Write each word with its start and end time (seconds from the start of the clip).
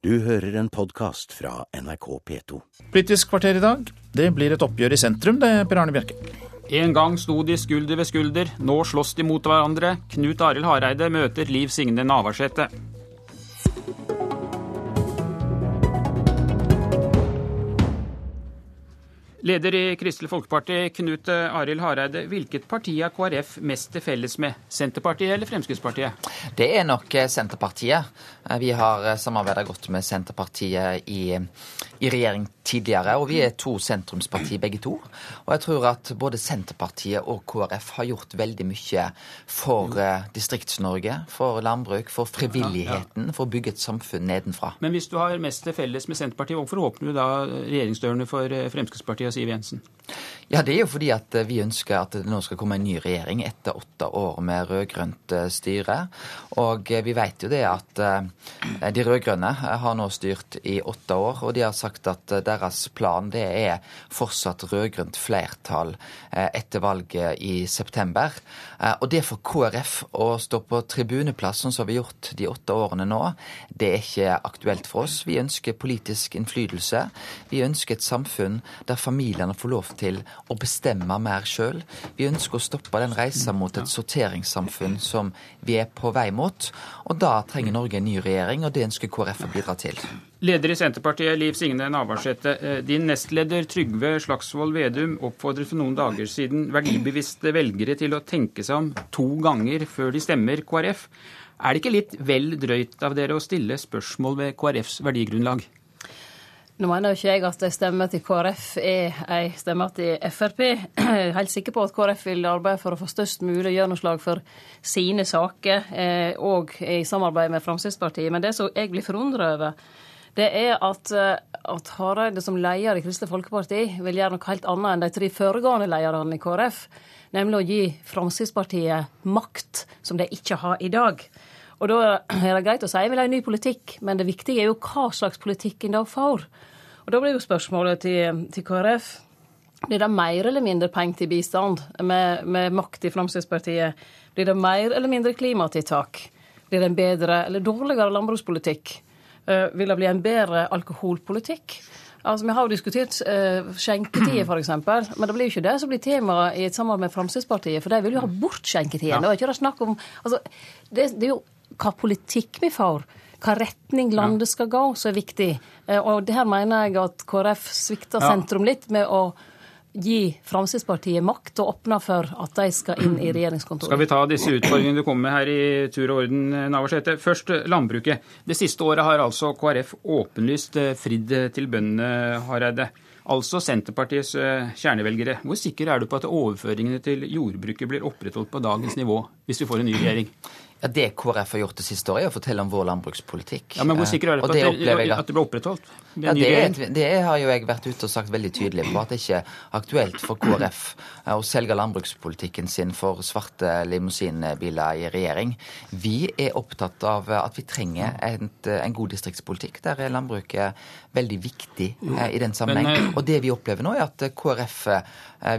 Du 0.00 0.14
hører 0.24 0.54
en 0.56 0.68
podkast 0.72 1.34
fra 1.36 1.66
NRK 1.76 2.06
P2. 2.24 2.58
Politisk 2.88 3.28
kvarter 3.28 3.58
i 3.58 3.60
dag. 3.60 3.82
Det 4.16 4.30
blir 4.32 4.54
et 4.54 4.62
oppgjør 4.64 4.94
i 4.96 4.98
sentrum, 5.02 5.36
det, 5.42 5.50
Per 5.68 5.80
Arne 5.82 5.92
Bjerke. 5.92 6.16
En 6.72 6.94
gang 6.96 7.18
sto 7.20 7.36
de 7.44 7.58
skulder 7.60 8.00
ved 8.00 8.08
skulder, 8.08 8.48
nå 8.64 8.78
slåss 8.88 9.12
de 9.18 9.26
mot 9.28 9.44
hverandre. 9.44 9.98
Knut 10.14 10.40
Arild 10.46 10.64
Hareide 10.64 11.10
møter 11.12 11.52
Liv 11.52 11.68
Signe 11.68 12.06
Navarsete. 12.08 12.70
Leder 19.42 19.74
i 19.74 19.96
Kristelig 19.96 20.30
Folkeparti, 20.30 20.90
Knut 20.94 21.28
Arild 21.28 21.80
Hareide. 21.80 22.26
Hvilket 22.28 22.66
parti 22.68 22.98
har 23.00 23.12
KrF 23.16 23.54
mest 23.64 23.88
til 23.94 24.04
felles 24.04 24.36
med? 24.42 24.58
Senterpartiet 24.68 25.32
eller 25.32 25.48
Fremskrittspartiet? 25.48 26.28
Det 26.56 26.68
er 26.76 26.84
nok 26.84 27.16
Senterpartiet. 27.32 28.10
Vi 28.60 28.70
har 28.76 29.14
samarbeida 29.16 29.64
godt 29.64 29.88
med 29.94 30.04
Senterpartiet 30.04 31.08
i, 31.08 31.22
i, 31.36 32.10
regjering 32.12 32.44
tidligere, 32.70 33.16
og 33.18 33.28
vi 33.30 33.40
er 33.44 33.54
to 33.58 33.76
sentrumsparti 33.82 34.58
begge 34.62 34.80
to. 34.82 34.96
Og 35.44 35.52
jeg 35.54 35.64
tror 35.66 35.86
at 35.92 36.12
både 36.18 36.40
Senterpartiet 36.40 37.26
og 37.26 37.42
KrF 37.50 37.90
har 37.98 38.08
gjort 38.10 38.36
veldig 38.38 38.66
mye 38.70 39.06
for 39.50 39.96
uh, 39.98 40.26
Distrikts-Norge, 40.34 41.20
for 41.28 41.60
landbruk, 41.64 42.12
for 42.14 42.30
frivilligheten, 42.30 43.32
for 43.36 43.46
å 43.46 43.52
bygge 43.52 43.74
et 43.74 43.82
samfunn 43.82 44.28
nedenfra. 44.30 44.74
Men 44.84 44.94
hvis 44.94 45.10
du 45.10 45.18
har 45.20 45.38
mest 45.42 45.66
til 45.66 45.76
felles 45.76 46.08
med 46.08 46.20
Senterpartiet, 46.20 46.58
hvorfor 46.60 46.84
åpner 46.90 47.10
du 47.10 47.18
da 47.18 47.30
regjeringsdørene 47.46 48.28
for 48.30 48.60
Fremskrittspartiet? 48.74 49.34
Siv 49.34 49.50
Jensen? 49.50 49.82
Ja, 50.52 50.64
Det 50.66 50.72
er 50.74 50.80
jo 50.80 50.88
fordi 50.90 51.12
at 51.14 51.34
eh, 51.38 51.46
vi 51.46 51.60
ønsker 51.62 51.94
at 51.94 52.16
det 52.16 52.26
nå 52.26 52.40
skal 52.42 52.58
komme 52.58 52.74
en 52.74 52.82
ny 52.82 52.96
regjering 52.98 53.44
etter 53.46 53.76
åtte 53.78 54.08
år 54.18 54.40
med 54.42 54.66
rød-grønt 54.66 55.30
eh, 55.38 55.44
styre. 55.46 55.98
Og 56.58 56.90
eh, 56.90 57.04
vi 57.06 57.14
vet 57.14 57.44
jo 57.44 57.50
det 57.52 57.60
at 57.68 58.00
de 58.90 59.04
rød-grønne 59.06 59.50
har 59.62 59.94
nå 59.94 60.08
styrt 60.10 60.56
i 60.66 60.80
åtte 60.82 61.14
år, 61.14 61.44
og 61.46 61.54
de 61.54 61.62
har 61.62 61.76
sagt 61.76 62.08
at 62.10 62.34
deres 62.42 62.80
plan 62.90 63.28
det 63.30 63.44
er 63.60 63.94
fortsatt 64.10 64.64
rød-grønt 64.72 65.18
flertall 65.20 65.94
etter 66.32 66.82
valget 66.82 67.38
i 67.44 67.66
september. 67.70 68.34
Og 69.02 69.06
det 69.12 69.20
for 69.26 69.42
KrF 69.44 69.94
å 70.18 70.32
stå 70.40 70.62
på 70.66 70.80
tribuneplass 70.90 71.62
sånn 71.62 71.74
som 71.74 71.86
vi 71.86 71.98
har 71.98 72.06
gjort 72.06 72.32
de 72.38 72.48
åtte 72.50 72.74
årene 72.74 73.06
nå, 73.10 73.20
det 73.70 73.92
er 73.92 74.02
ikke 74.02 74.38
aktuelt 74.50 74.88
for 74.90 75.06
oss. 75.06 75.20
Vi 75.28 75.38
ønsker 75.42 75.78
politisk 75.78 76.38
innflytelse. 76.40 77.04
Vi 77.52 77.62
ønsker 77.66 77.98
et 77.98 78.06
samfunn 78.06 78.60
der 78.88 79.00
familiene 79.00 79.54
får 79.58 79.74
lov 79.76 79.92
til 79.92 79.99
å 80.02 80.56
bestemme 80.58 81.18
mer 81.22 81.46
sjøl. 81.48 81.82
Vi 82.16 82.28
ønsker 82.30 82.58
å 82.58 82.62
stoppe 82.62 83.02
den 83.02 83.14
reisa 83.16 83.52
mot 83.56 83.76
et 83.78 83.90
sorteringssamfunn 83.90 84.98
som 85.02 85.32
vi 85.66 85.76
er 85.80 85.90
på 85.92 86.12
vei 86.16 86.30
mot. 86.34 86.70
Og 87.10 87.18
da 87.20 87.40
trenger 87.48 87.76
Norge 87.76 88.00
en 88.00 88.06
ny 88.08 88.18
regjering, 88.22 88.64
og 88.64 88.74
det 88.74 88.86
ønsker 88.88 89.12
KrF 89.12 89.44
å 89.46 89.50
bidra 89.54 89.76
til. 89.78 89.98
Leder 90.40 90.72
i 90.72 90.76
Senterpartiet, 90.78 91.36
Liv 91.36 91.56
Signe 91.58 91.90
Navarsete. 91.92 92.54
Eh, 92.60 92.78
din 92.86 93.04
nestleder 93.10 93.66
Trygve 93.68 94.14
Slagsvold 94.24 94.72
Vedum 94.76 95.18
oppfordret 95.20 95.68
for 95.68 95.80
noen 95.82 95.98
dager 95.98 96.30
siden 96.30 96.70
verdibevisste 96.72 97.52
velgere 97.52 97.98
til 98.00 98.16
å 98.16 98.22
tenke 98.24 98.64
seg 98.64 98.78
om 98.78 98.88
to 99.12 99.28
ganger 99.44 99.84
før 99.84 100.14
de 100.16 100.24
stemmer 100.24 100.64
KrF. 100.64 101.08
Er 101.60 101.76
det 101.76 101.82
ikke 101.82 101.92
litt 101.92 102.16
vel 102.24 102.54
drøyt 102.56 103.02
av 103.04 103.12
dere 103.18 103.36
å 103.36 103.42
stille 103.44 103.76
spørsmål 103.76 104.38
ved 104.38 104.56
KrFs 104.56 105.02
verdigrunnlag? 105.04 105.66
Nå 106.80 106.88
mener 106.88 107.12
jo 107.12 107.18
ikke 107.18 107.28
jeg 107.34 107.42
at 107.44 107.62
ei 107.66 107.72
stemme 107.74 108.06
til 108.08 108.22
KrF 108.24 108.62
er 108.80 109.18
ei 109.36 109.48
stemme 109.52 109.84
til 109.92 110.14
Frp. 110.32 110.62
Jeg 110.64 111.26
er 111.26 111.34
helt 111.36 111.52
sikker 111.52 111.74
på 111.76 111.82
at 111.84 111.92
KrF 111.92 112.22
vil 112.30 112.46
arbeide 112.48 112.80
for 112.80 112.96
å 112.96 112.98
få 113.02 113.08
størst 113.10 113.44
mulig 113.44 113.74
gjennomslag 113.74 114.22
for 114.22 114.40
sine 114.80 115.26
saker, 115.28 115.90
òg 116.40 116.72
eh, 116.80 117.02
i 117.02 117.04
samarbeid 117.04 117.52
med 117.52 117.60
Fremskrittspartiet. 117.66 118.30
Men 118.32 118.40
det 118.40 118.54
som 118.56 118.72
jeg 118.72 118.88
blir 118.94 119.04
forundra 119.04 119.50
over, 119.58 119.76
det 120.40 120.48
er 120.62 120.78
at, 120.80 121.12
eh, 121.12 121.60
at 121.76 121.92
Hareide 121.98 122.40
som 122.40 122.56
leder 122.56 122.96
i 122.96 123.04
Kristelig 123.04 123.28
Folkeparti 123.28 123.84
vil 124.00 124.22
gjøre 124.22 124.38
noe 124.38 124.48
helt 124.48 124.72
annet 124.72 124.94
enn 124.94 125.04
de 125.04 125.12
tre 125.18 125.28
foregående 125.36 125.90
lederne 125.92 126.40
i 126.40 126.40
KrF. 126.40 126.82
Nemlig 127.36 127.60
å 127.60 127.68
gi 127.74 127.80
Fremskrittspartiet 128.08 129.28
makt 129.28 129.84
som 130.00 130.16
de 130.16 130.32
ikke 130.32 130.62
har 130.64 130.80
i 130.80 130.88
dag. 130.96 131.28
Og 131.80 131.92
da 131.92 132.00
er 132.40 132.56
det 132.56 132.64
greit 132.64 132.82
å 132.84 132.88
si 132.88 132.96
at 132.96 133.04
jeg 133.04 133.12
vil 133.12 133.20
ha 133.20 133.28
en 133.28 133.36
ny 133.36 133.44
politikk, 133.44 133.98
men 134.00 134.16
det 134.20 134.28
viktige 134.28 134.64
er 134.64 134.72
jo 134.72 134.80
hva 134.80 135.10
slags 135.12 135.40
politikk 135.40 135.84
en 135.84 136.00
da 136.00 136.06
får. 136.08 136.48
Og 137.10 137.16
Da 137.16 137.18
blir 137.18 137.32
jo 137.34 137.42
spørsmålet 137.42 138.04
til, 138.04 138.44
til 138.54 138.62
KrF 138.62 139.06
blir 139.88 139.98
det 139.98 140.08
mer 140.14 140.46
eller 140.46 140.62
mindre 140.62 140.86
penger 140.94 141.16
til 141.18 141.28
bistand 141.32 141.80
med, 142.06 142.44
med 142.46 142.70
makt 142.70 143.08
i 143.08 143.10
Fremskrittspartiet? 143.10 143.98
Blir 144.36 144.46
det 144.46 144.54
mer 144.54 144.94
eller 144.94 145.10
mindre 145.10 145.32
klimatiltak? 145.34 146.20
Blir 146.68 146.84
det 146.84 146.86
en 146.86 146.94
bedre 146.94 147.40
eller 147.48 147.64
dårligere 147.66 148.14
landbrukspolitikk? 148.14 148.92
Uh, 149.42 149.74
vil 149.74 149.90
det 149.90 149.96
bli 149.98 150.06
en 150.06 150.22
bedre 150.22 150.68
alkoholpolitikk? 150.70 151.80
Altså, 152.22 152.46
Vi 152.46 152.54
har 152.54 152.62
jo 152.62 152.74
diskutert 152.76 153.18
uh, 153.26 153.74
skjenketider, 153.74 154.46
f.eks., 154.46 154.70
men 154.70 155.26
det 155.26 155.34
blir 155.34 155.48
jo 155.48 155.54
ikke 155.56 155.66
det 155.66 155.80
som 155.82 155.90
blir 155.90 156.04
temaet 156.04 156.60
i 156.62 156.68
et 156.68 156.78
samarbeid 156.78 157.08
med 157.08 157.16
Fremskrittspartiet, 157.16 157.82
for 157.82 157.90
de 157.90 158.04
vil 158.06 158.20
jo 158.20 158.22
ha 158.22 158.30
bort 158.30 158.62
skjenketidene. 158.62 159.26
Ja. 159.26 159.34
Det 159.34 159.50
det 159.50 159.96
altså, 160.22 160.38
det, 160.94 161.10
det 161.18 161.26
er 161.26 161.34
jo 161.34 161.42
hva 161.74 161.90
politikk 161.90 162.62
vi 162.62 162.70
får 162.70 163.02
hva 163.40 163.54
retning 163.58 164.12
landet 164.14 164.50
skal 164.50 164.68
gå, 164.70 164.82
som 164.96 165.10
er 165.10 165.16
viktig. 165.20 165.52
Eh, 165.86 166.00
og 166.00 166.26
det 166.28 166.36
her 166.36 166.48
mener 166.48 166.88
jeg 166.88 166.98
at 167.02 167.24
KrF 167.28 167.70
svikter 167.74 168.24
sentrum 168.24 168.66
litt 168.68 168.88
med 168.92 169.08
å 169.08 169.30
gi 169.90 170.30
Fremskrittspartiet 170.46 171.24
makt 171.24 171.62
og 171.64 171.72
åpne 171.72 171.98
for 172.02 172.28
at 172.44 172.54
de 172.60 172.68
skal 172.74 173.00
inn 173.02 173.16
i 173.18 173.32
regjeringskontoret. 173.34 173.90
Skal 173.90 173.98
vi 173.98 174.08
ta 174.10 174.20
disse 174.30 174.52
utfordringene 174.54 175.00
du 175.00 175.06
kommer 175.06 175.26
med 175.26 175.34
her 175.34 175.50
i 175.50 175.62
tur 175.90 176.12
og 176.12 176.22
orden, 176.22 176.44
Navarsete. 176.70 177.16
Først 177.18 177.50
landbruket. 177.66 178.22
Det 178.46 178.58
siste 178.58 178.86
året 178.86 179.04
har 179.06 179.24
altså 179.24 179.50
KrF 179.58 179.96
åpenlyst 180.04 180.78
eh, 180.78 180.92
fridd 180.98 181.34
til 181.56 181.70
bøndene, 181.72 182.42
Hareide. 182.46 182.90
Altså 183.30 183.60
Senterpartiets 183.62 184.32
eh, 184.38 184.70
kjernevelgere. 184.78 185.40
Hvor 185.44 185.58
sikker 185.58 185.90
er 185.90 186.00
du 186.00 186.08
på 186.10 186.18
at 186.20 186.26
overføringene 186.28 187.02
til 187.04 187.26
jordbruket 187.30 187.90
blir 187.90 188.06
opprettholdt 188.06 188.50
på 188.50 188.62
dagens 188.64 188.96
nivå 188.98 189.20
hvis 189.46 189.62
vi 189.62 189.68
får 189.68 189.82
en 189.82 189.90
ny 189.90 189.98
regjering? 189.98 190.30
Ja, 190.80 190.88
Det 190.88 191.10
KrF 191.16 191.52
har 191.52 191.60
gjort 191.64 191.76
det 191.76 191.84
siste 191.84 192.12
året, 192.12 192.24
er 192.24 192.30
å 192.30 192.34
fortelle 192.34 192.64
om 192.64 192.70
vår 192.72 192.86
landbrukspolitikk. 192.88 193.76
Ja, 193.76 193.84
Men 193.84 193.98
hvor 194.00 194.08
sikker 194.08 194.32
er 194.32 194.40
du 194.40 194.46
på 194.46 194.48
at, 194.48 194.56
det, 194.56 195.10
at 195.12 195.26
det 195.28 195.34
blir 195.34 195.42
opprettholdt? 195.42 195.90
Ja, 196.18 196.32
det, 196.34 196.88
det, 196.96 197.04
har 197.22 197.36
jo 197.38 197.50
jeg 197.52 197.66
vært 197.68 197.86
ute 197.86 198.08
og 198.08 198.10
sagt 198.10 198.32
veldig 198.32 198.50
tydelig 198.56 198.86
på, 198.88 198.96
at 198.98 199.12
det 199.12 199.20
ikke 199.20 199.36
er 199.42 199.50
aktuelt 199.78 200.16
for 200.18 200.40
KrF 200.40 200.80
eh, 200.96 201.34
å 201.36 201.44
selge 201.46 201.76
landbrukspolitikken 201.78 202.70
sin 202.72 202.94
for 202.96 203.20
svarte 203.26 203.76
limousinbiler 203.86 205.04
i 205.04 205.10
regjering. 205.12 205.52
Vi 205.92 206.16
er 206.34 206.56
opptatt 206.58 207.04
av 207.06 207.30
at 207.36 207.60
vi 207.60 207.66
trenger 207.68 208.16
en, 208.26 208.50
en 208.74 208.96
god 208.96 209.14
distriktspolitikk. 209.14 209.82
Der 209.84 210.00
er 210.00 210.16
landbruket 210.16 210.80
veldig 211.14 211.38
viktig 211.44 211.90
eh, 212.16 212.26
i 212.34 212.40
den 212.42 212.56
sammenheng. 212.56 213.12
Og 213.14 213.22
det 213.26 213.40
vi 213.44 213.52
opplever 213.52 213.86
nå, 213.86 213.94
er 213.98 214.08
at 214.08 214.26
KrF 214.34 214.80
eh, 214.90 215.14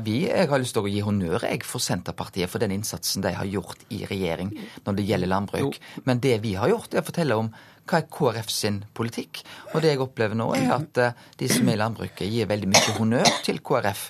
vi, 0.05 0.27
Jeg 0.29 0.49
har 0.49 0.61
lyst 0.61 0.75
til 0.77 0.85
å 0.85 0.91
gi 0.91 1.01
honnør 1.01 1.47
jeg, 1.47 1.63
for 1.65 1.81
Senterpartiet 1.81 2.51
for 2.51 2.61
den 2.61 2.75
innsatsen 2.75 3.23
de 3.25 3.33
har 3.33 3.49
gjort 3.49 3.81
i 3.89 4.03
regjering 4.05 4.53
når 4.85 4.97
det 4.97 5.07
gjelder 5.09 5.31
landbruk. 5.31 5.79
Jo. 5.79 6.01
Men 6.05 6.21
det 6.21 6.37
vi 6.43 6.53
har 6.59 6.69
gjort, 6.69 6.93
er 6.93 7.01
å 7.01 7.07
fortelle 7.07 7.37
om 7.39 7.49
hva 7.89 7.99
er 7.99 8.11
KrF 8.13 8.51
sin 8.53 8.83
politikk. 8.97 9.41
Og 9.73 9.81
det 9.81 9.95
jeg 9.95 10.03
opplever 10.03 10.37
nå, 10.37 10.51
er 10.55 10.69
at 10.77 11.01
eh, 11.01 11.17
de 11.39 11.49
som 11.51 11.67
er 11.67 11.79
i 11.79 11.81
landbruket, 11.81 12.29
gir 12.29 12.49
veldig 12.51 12.69
mye 12.71 12.95
honnør 12.99 13.33
til 13.45 13.59
KrF. 13.65 14.05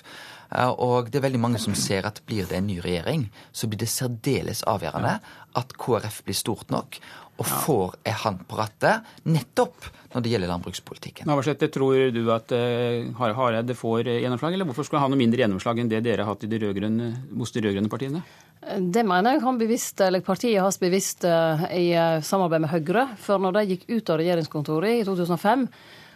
Eh, 0.52 0.72
og 0.72 1.10
det 1.10 1.20
er 1.20 1.26
veldig 1.28 1.42
mange 1.42 1.62
som 1.62 1.76
ser 1.78 2.06
at 2.08 2.22
blir 2.28 2.48
det 2.50 2.60
en 2.60 2.68
ny 2.68 2.78
regjering, 2.84 3.26
så 3.52 3.68
blir 3.70 3.82
det 3.82 3.90
særdeles 3.92 4.64
avgjørende 4.68 5.18
at 5.58 5.74
KrF 5.80 6.22
blir 6.26 6.38
stort 6.38 6.72
nok 6.72 7.00
og 7.40 7.48
får 7.48 7.94
ei 8.06 8.12
hand 8.22 8.42
på 8.46 8.58
rattet, 8.58 9.06
nettopp 9.24 9.88
når 10.12 10.22
det 10.22 10.32
gjelder 10.34 10.50
landbrukspolitikken. 10.52 11.26
Navarsete, 11.26 11.70
tror 11.72 12.12
du 12.14 12.20
at 12.30 12.52
uh, 12.54 13.08
Hareide 13.18 13.74
får 13.74 14.10
gjennomslag, 14.12 14.54
eller 14.54 14.68
hvorfor 14.68 14.86
skulle 14.86 15.00
han 15.00 15.08
ha 15.08 15.14
noe 15.14 15.22
mindre 15.22 15.40
gjennomslag 15.40 15.80
enn 15.80 15.90
det 15.90 16.02
dere 16.04 16.26
har 16.26 16.36
hatt 16.36 16.44
i 16.44 16.50
de 16.52 16.60
rødgrønne, 16.62 17.08
hos 17.40 17.54
de 17.56 17.64
rød-grønne 17.64 17.90
partiene? 17.90 18.22
Det 18.62 19.02
mener 19.02 19.34
jeg 19.34 19.42
han 19.42 19.58
bevisst, 19.58 20.04
eller 20.04 20.22
partiet 20.22 20.62
har 20.62 20.76
bevisst 20.78 21.24
eh, 21.26 21.64
i 21.80 21.86
eh, 21.98 22.20
samarbeid 22.22 22.62
med 22.62 22.70
Høyre. 22.70 23.08
For 23.18 23.42
når 23.42 23.56
de 23.56 23.64
gikk 23.72 23.88
ut 23.90 24.12
av 24.12 24.20
regjeringskontoret 24.20 25.00
i 25.00 25.02
2005, 25.08 25.66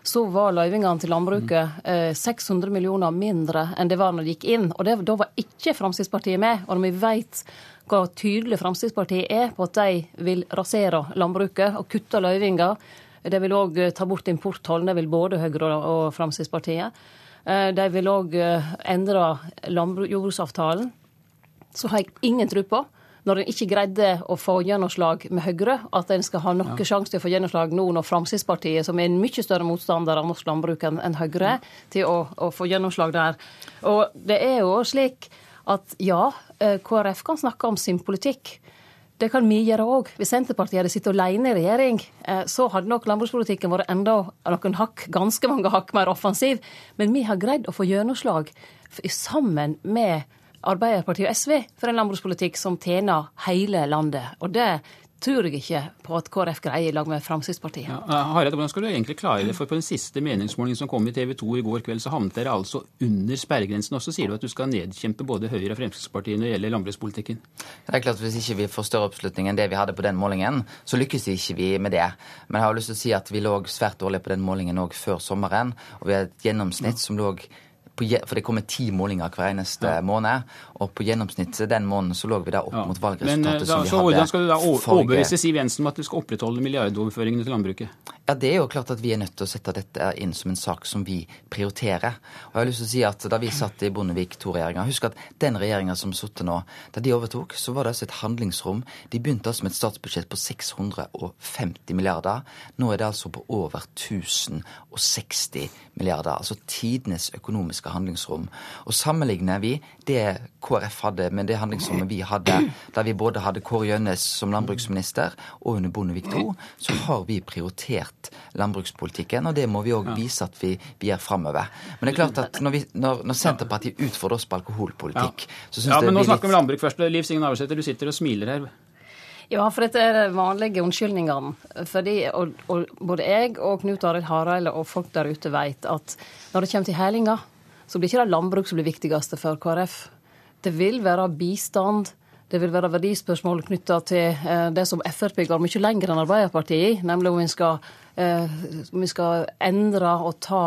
så 0.06 0.22
var 0.30 0.54
løyvingene 0.54 1.02
til 1.02 1.10
landbruket 1.10 1.80
600 2.16 2.68
eh, 2.68 2.72
millioner 2.72 3.14
mindre 3.14 3.68
enn 3.76 3.90
det 3.90 3.98
var 4.00 4.14
når 4.14 4.26
de 4.26 4.34
gikk 4.34 4.46
inn. 4.54 4.68
Og 4.74 4.84
det, 4.86 4.98
da 5.08 5.16
var 5.18 5.32
ikke 5.38 5.74
Fremskrittspartiet 5.76 6.40
med. 6.42 6.62
Og 6.66 6.76
når 6.76 6.84
vi 6.86 7.00
vet 7.02 7.42
hva 7.90 8.02
tydelig 8.18 8.60
Fremskrittspartiet 8.60 9.30
er 9.32 9.50
på 9.56 9.66
at 9.66 9.78
de 9.78 10.24
vil 10.28 10.44
rasere 10.58 11.04
landbruket 11.18 11.78
og 11.78 11.88
kutte 11.90 12.22
løyvinger, 12.22 12.78
de 13.26 13.40
vil 13.42 13.56
òg 13.58 13.80
ta 13.96 14.06
bort 14.06 14.28
importtollen, 14.30 14.86
det 14.86 14.94
vil 15.00 15.10
både 15.10 15.40
Høyre 15.42 15.72
og 15.80 16.14
Fremskrittspartiet. 16.14 16.94
De 17.46 17.86
vil 17.94 18.10
òg 18.10 18.36
endre 18.38 19.26
jordbruksavtalen 19.66 20.92
så 21.76 21.90
har 21.92 22.02
jeg 22.02 22.14
ingen 22.26 22.48
tro 22.48 22.62
på 22.66 22.82
når 23.26 23.42
en 23.42 23.48
ikke 23.50 23.68
greide 23.70 24.10
å 24.30 24.36
få 24.38 24.60
gjennomslag 24.66 25.26
med 25.34 25.42
Høyre, 25.44 25.80
at 25.98 26.12
en 26.14 26.24
skal 26.24 26.44
ha 26.44 26.52
noen 26.54 26.78
ja. 26.78 26.86
sjanse 26.86 27.12
til 27.12 27.20
å 27.20 27.24
få 27.24 27.32
gjennomslag 27.32 27.74
nå 27.74 27.88
når 27.96 28.06
Fremskrittspartiet, 28.06 28.86
som 28.86 29.00
er 29.02 29.10
en 29.10 29.18
mye 29.20 29.44
større 29.44 29.66
motstander 29.66 30.20
av 30.20 30.28
norsk 30.28 30.46
landbruk 30.46 30.86
enn 30.86 31.18
Høyre, 31.18 31.56
til 31.94 32.06
å, 32.06 32.20
å, 32.38 32.52
få 32.54 32.68
gjennomslag 32.70 33.14
der. 33.16 33.40
Og 33.90 34.14
det 34.14 34.38
er 34.46 34.60
jo 34.62 34.78
slik 34.86 35.28
at 35.66 35.96
ja, 35.98 36.30
eh, 36.62 36.78
KrF 36.86 37.24
kan 37.26 37.40
snakke 37.40 37.66
om 37.66 37.78
sin 37.80 37.98
politikk. 37.98 38.60
Det 39.18 39.30
kan 39.32 39.46
vi 39.48 39.62
gjøre 39.64 39.84
òg. 39.88 40.10
Hvis 40.20 40.30
Senterpartiet 40.34 40.82
hadde 40.82 40.92
sittet 40.92 41.14
alene 41.14 41.50
i 41.50 41.56
regjering, 41.56 41.98
eh, 42.28 42.44
så 42.46 42.68
hadde 42.70 42.90
nok 42.92 43.08
landbrukspolitikken 43.08 43.72
vært 43.72 43.90
enda 43.90 44.20
noen 44.46 44.78
hakk, 44.78 45.08
ganske 45.10 45.50
mange 45.50 45.72
hakk 45.72 45.94
mer 45.96 46.12
offensiv. 46.12 46.60
Men 47.00 47.16
vi 47.16 47.24
har 47.26 47.40
greid 47.40 47.66
å 47.66 47.74
få 47.74 47.88
gjennomslag 47.88 48.52
sammen 49.10 49.78
med 49.82 50.28
Arbeiderpartiet 50.66 51.30
og 51.30 51.36
SV 51.38 51.58
for 51.78 51.90
en 51.90 52.00
landbrukspolitikk 52.00 52.58
som 52.60 52.78
tjener 52.82 53.30
hele 53.46 53.84
landet. 53.90 54.36
Og 54.42 54.52
det 54.54 54.70
tror 55.22 55.46
jeg 55.48 55.60
ikke 55.62 55.80
på 56.04 56.16
at 56.18 56.28
KrF 56.32 56.60
greier 56.64 56.90
i 56.90 56.94
lag 56.94 57.08
med 57.08 57.22
Fremskrittspartiet. 57.24 57.88
Ja, 57.88 58.18
Harald, 58.34 58.54
hvordan 58.54 58.68
skal 58.68 58.84
du 58.84 58.88
egentlig 58.90 59.16
klare 59.16 59.46
det? 59.46 59.54
For 59.56 59.68
på 59.68 59.78
den 59.78 59.84
siste 59.84 60.20
meningsmålingen 60.20 60.76
som 60.76 60.90
kom 60.90 61.06
i 61.08 61.14
TV 61.16 61.32
2 61.38 61.56
i 61.56 61.64
går 61.64 61.84
kveld, 61.86 62.02
så 62.04 62.12
havnet 62.12 62.36
dere 62.36 62.52
altså 62.52 62.82
under 63.02 63.40
sperregrensen. 63.40 63.96
Og 63.96 64.04
så 64.04 64.12
sier 64.14 64.28
du 64.28 64.36
at 64.36 64.44
du 64.44 64.50
skal 64.52 64.68
nedkjempe 64.70 65.26
både 65.26 65.50
Høyre 65.52 65.72
og 65.72 65.80
Fremskrittspartiet 65.80 66.38
når 66.38 66.48
det 66.48 66.54
gjelder 66.54 66.74
landbrukspolitikken. 66.76 67.40
Det 67.86 67.94
er 67.94 68.04
klart 68.04 68.20
at 68.20 68.24
Hvis 68.26 68.38
ikke 68.42 68.58
vi 68.60 68.70
får 68.70 68.88
større 68.90 69.10
oppslutning 69.10 69.48
enn 69.48 69.58
det 69.58 69.70
vi 69.72 69.78
hadde 69.78 69.96
på 69.96 70.04
den 70.04 70.18
målingen, 70.20 70.64
så 70.84 71.00
lykkes 71.00 71.28
vi 71.30 71.38
ikke 71.40 71.56
vi 71.56 71.70
med 71.78 71.96
det. 71.96 72.10
Men 72.48 72.60
jeg 72.60 72.66
har 72.66 72.76
lyst 72.76 72.92
til 72.92 72.98
å 72.98 73.02
si 73.04 73.14
at 73.16 73.32
vi 73.32 73.44
lå 73.44 73.56
svært 73.72 74.00
dårlig 74.02 74.22
på 74.22 74.34
den 74.34 74.44
målingen 74.44 74.82
òg 74.82 74.94
før 74.94 75.22
sommeren. 75.22 75.72
Og 76.02 76.10
vi 76.10 76.18
har 76.18 76.28
et 76.28 76.44
gjennomsnitt 76.44 77.00
som 77.00 77.16
lå 77.16 77.32
for 77.96 78.38
det 78.38 78.42
kommer 78.44 78.66
ti 78.68 78.90
målinger 78.92 79.32
hver 79.32 79.54
eneste 79.54 79.96
ja. 79.98 80.02
måned. 80.04 80.44
Og 80.80 80.92
på 80.96 81.06
gjennomsnittet 81.06 81.70
den 81.70 81.88
måneden 81.88 82.18
så 82.18 82.30
lå 82.30 82.40
vi 82.44 82.54
da 82.54 82.62
opp 82.66 82.76
ja. 82.76 82.84
mot 82.88 83.00
valgresultatet 83.00 83.44
Men, 83.44 83.62
da, 83.62 83.66
som 83.70 83.82
vi 83.84 83.90
så, 83.90 83.96
hadde. 83.96 84.10
Hvordan 84.10 84.30
skal 84.32 84.44
du 84.44 84.52
da 84.52 84.60
overbevise 84.60 85.40
Siv 85.40 85.60
Jensen 85.60 85.84
om 85.84 85.90
at 85.92 85.98
du 86.00 86.06
skal 86.06 86.22
opprettholde 86.22 86.64
milliardoverføringene 86.64 87.46
til 87.46 87.56
landbruket? 87.56 88.15
Ja, 88.28 88.34
Det 88.34 88.48
er 88.50 88.56
jo 88.58 88.66
klart 88.66 88.90
at 88.90 88.98
vi 88.98 89.12
er 89.14 89.20
nødt 89.20 89.36
til 89.38 89.46
å 89.46 89.46
sette 89.46 89.70
dette 89.70 90.06
inn 90.18 90.32
som 90.34 90.50
en 90.50 90.58
sak 90.58 90.86
som 90.90 91.04
vi 91.06 91.20
prioriterer. 91.46 92.16
Og 92.48 92.56
jeg 92.56 92.58
har 92.58 92.66
lyst 92.66 92.80
til 92.82 92.86
å 92.86 92.90
si 92.90 93.02
at 93.06 93.26
Da 93.30 93.38
vi 93.38 93.50
satt 93.54 93.82
i 93.86 93.90
Bondevik 93.90 94.34
II-regjeringa 94.40 94.82
Husk 94.88 95.04
at 95.06 95.14
den 95.38 95.54
regjeringa 95.54 95.94
som 95.94 96.12
sitter 96.12 96.42
nå, 96.44 96.56
da 96.92 97.00
de 97.00 97.12
overtok, 97.14 97.54
så 97.54 97.72
var 97.72 97.84
det 97.84 97.92
altså 97.94 98.04
et 98.08 98.16
handlingsrom. 98.18 98.82
De 99.10 99.20
begynte 99.20 99.46
altså 99.46 99.62
med 99.62 99.70
et 99.70 99.78
statsbudsjett 99.78 100.28
på 100.28 100.36
650 100.36 101.94
milliarder. 101.94 102.42
Nå 102.78 102.90
er 102.90 102.98
det 102.98 103.06
altså 103.06 103.30
på 103.30 103.44
over 103.46 103.86
1060 103.94 105.70
milliarder. 105.94 106.34
Altså 106.34 106.58
tidenes 106.66 107.30
økonomiske 107.30 107.94
handlingsrom. 107.94 108.48
Og 108.86 108.94
sammenligner 108.94 109.62
vi 109.62 109.76
det 110.06 110.50
KrF 110.66 111.00
hadde 111.06 111.30
med 111.30 111.46
det 111.46 111.60
handlingsrommet 111.62 112.10
vi 112.10 112.20
hadde 112.26 112.58
da 112.94 113.06
vi 113.06 113.14
både 113.14 113.44
hadde 113.44 113.62
Kåre 113.62 113.86
Gjønnes 113.92 114.18
som 114.18 114.50
landbruksminister 114.50 115.38
og 115.60 115.76
under 115.76 115.94
Bondevik 115.94 116.26
II, 116.34 116.56
så 116.78 116.92
har 117.06 117.24
vi 117.30 117.38
prioritert 117.40 118.15
landbrukspolitikken, 118.58 119.50
og 119.50 119.56
det 119.56 119.66
må 119.70 119.82
vi 119.86 119.94
òg 119.96 120.12
vise 120.16 120.46
at 120.46 120.56
vi, 120.60 120.74
vi 121.00 121.10
gjør 121.10 121.22
framover. 121.22 121.70
Men 121.98 122.08
det 122.08 122.14
er 122.14 122.18
klart 122.20 122.40
at 122.44 122.60
når, 122.64 122.74
vi, 122.74 122.82
når, 122.94 123.22
når 123.26 123.38
Senterpartiet 123.42 124.02
utfordrer 124.02 124.40
oss 124.40 124.48
på 124.48 124.58
alkoholpolitikk, 124.60 125.46
så 125.70 125.80
syns 125.80 125.94
ja, 125.94 126.00
men 126.04 126.16
nå 126.16 126.26
snakker 126.26 126.48
vi 126.48 126.54
om 126.54 126.58
landbruk 126.60 126.82
først. 126.82 127.00
Liv 127.06 127.26
Signe 127.28 127.44
Navarsete, 127.44 127.78
du 127.78 127.84
sitter 127.86 128.10
og 128.10 128.16
smiler 128.16 128.52
her. 128.54 128.68
Ja, 129.52 129.62
for 129.70 129.84
dette 129.86 130.02
er 130.02 130.16
de 130.16 130.34
vanlige 130.34 130.82
unnskyldningene. 130.82 131.52
Fordi, 131.86 132.16
og, 132.34 132.56
og 132.72 132.90
både 132.98 133.26
jeg 133.28 133.52
og 133.62 133.84
Knut 133.84 134.06
Arild 134.08 134.26
Hareide 134.26 134.72
og 134.74 134.88
folk 134.90 135.12
der 135.14 135.30
ute 135.30 135.52
vet 135.54 135.86
at 135.86 136.16
når 136.50 136.64
det 136.64 136.70
kommer 136.72 136.88
til 136.88 136.98
hælinga, 136.98 137.36
så 137.86 138.00
blir 138.00 138.10
ikke 138.10 138.24
det 138.24 138.34
landbruk 138.34 138.66
som 138.66 138.80
blir 138.80 138.88
viktigste 138.88 139.38
for 139.38 139.58
KrF. 139.62 140.08
Det 140.66 140.72
vil 140.74 140.98
være 141.04 141.28
bistand. 141.38 142.10
Det 142.46 142.60
vil 142.62 142.70
være 142.70 142.92
verdispørsmål 142.92 143.64
knytta 143.66 143.98
til 144.06 144.28
eh, 144.30 144.68
det 144.70 144.84
som 144.86 145.02
Frp 145.02 145.40
går 145.48 145.62
mye 145.62 145.80
lenger 145.82 146.12
enn 146.12 146.22
Arbeiderpartiet 146.22 146.84
i, 146.86 147.00
nemlig 147.06 147.32
om 147.32 147.40
vi 147.40 147.48
skal, 147.50 147.80
eh, 148.14 148.46
om 148.92 149.02
vi 149.02 149.08
skal 149.10 149.48
endre 149.58 150.12
og 150.22 150.38
ta 150.46 150.62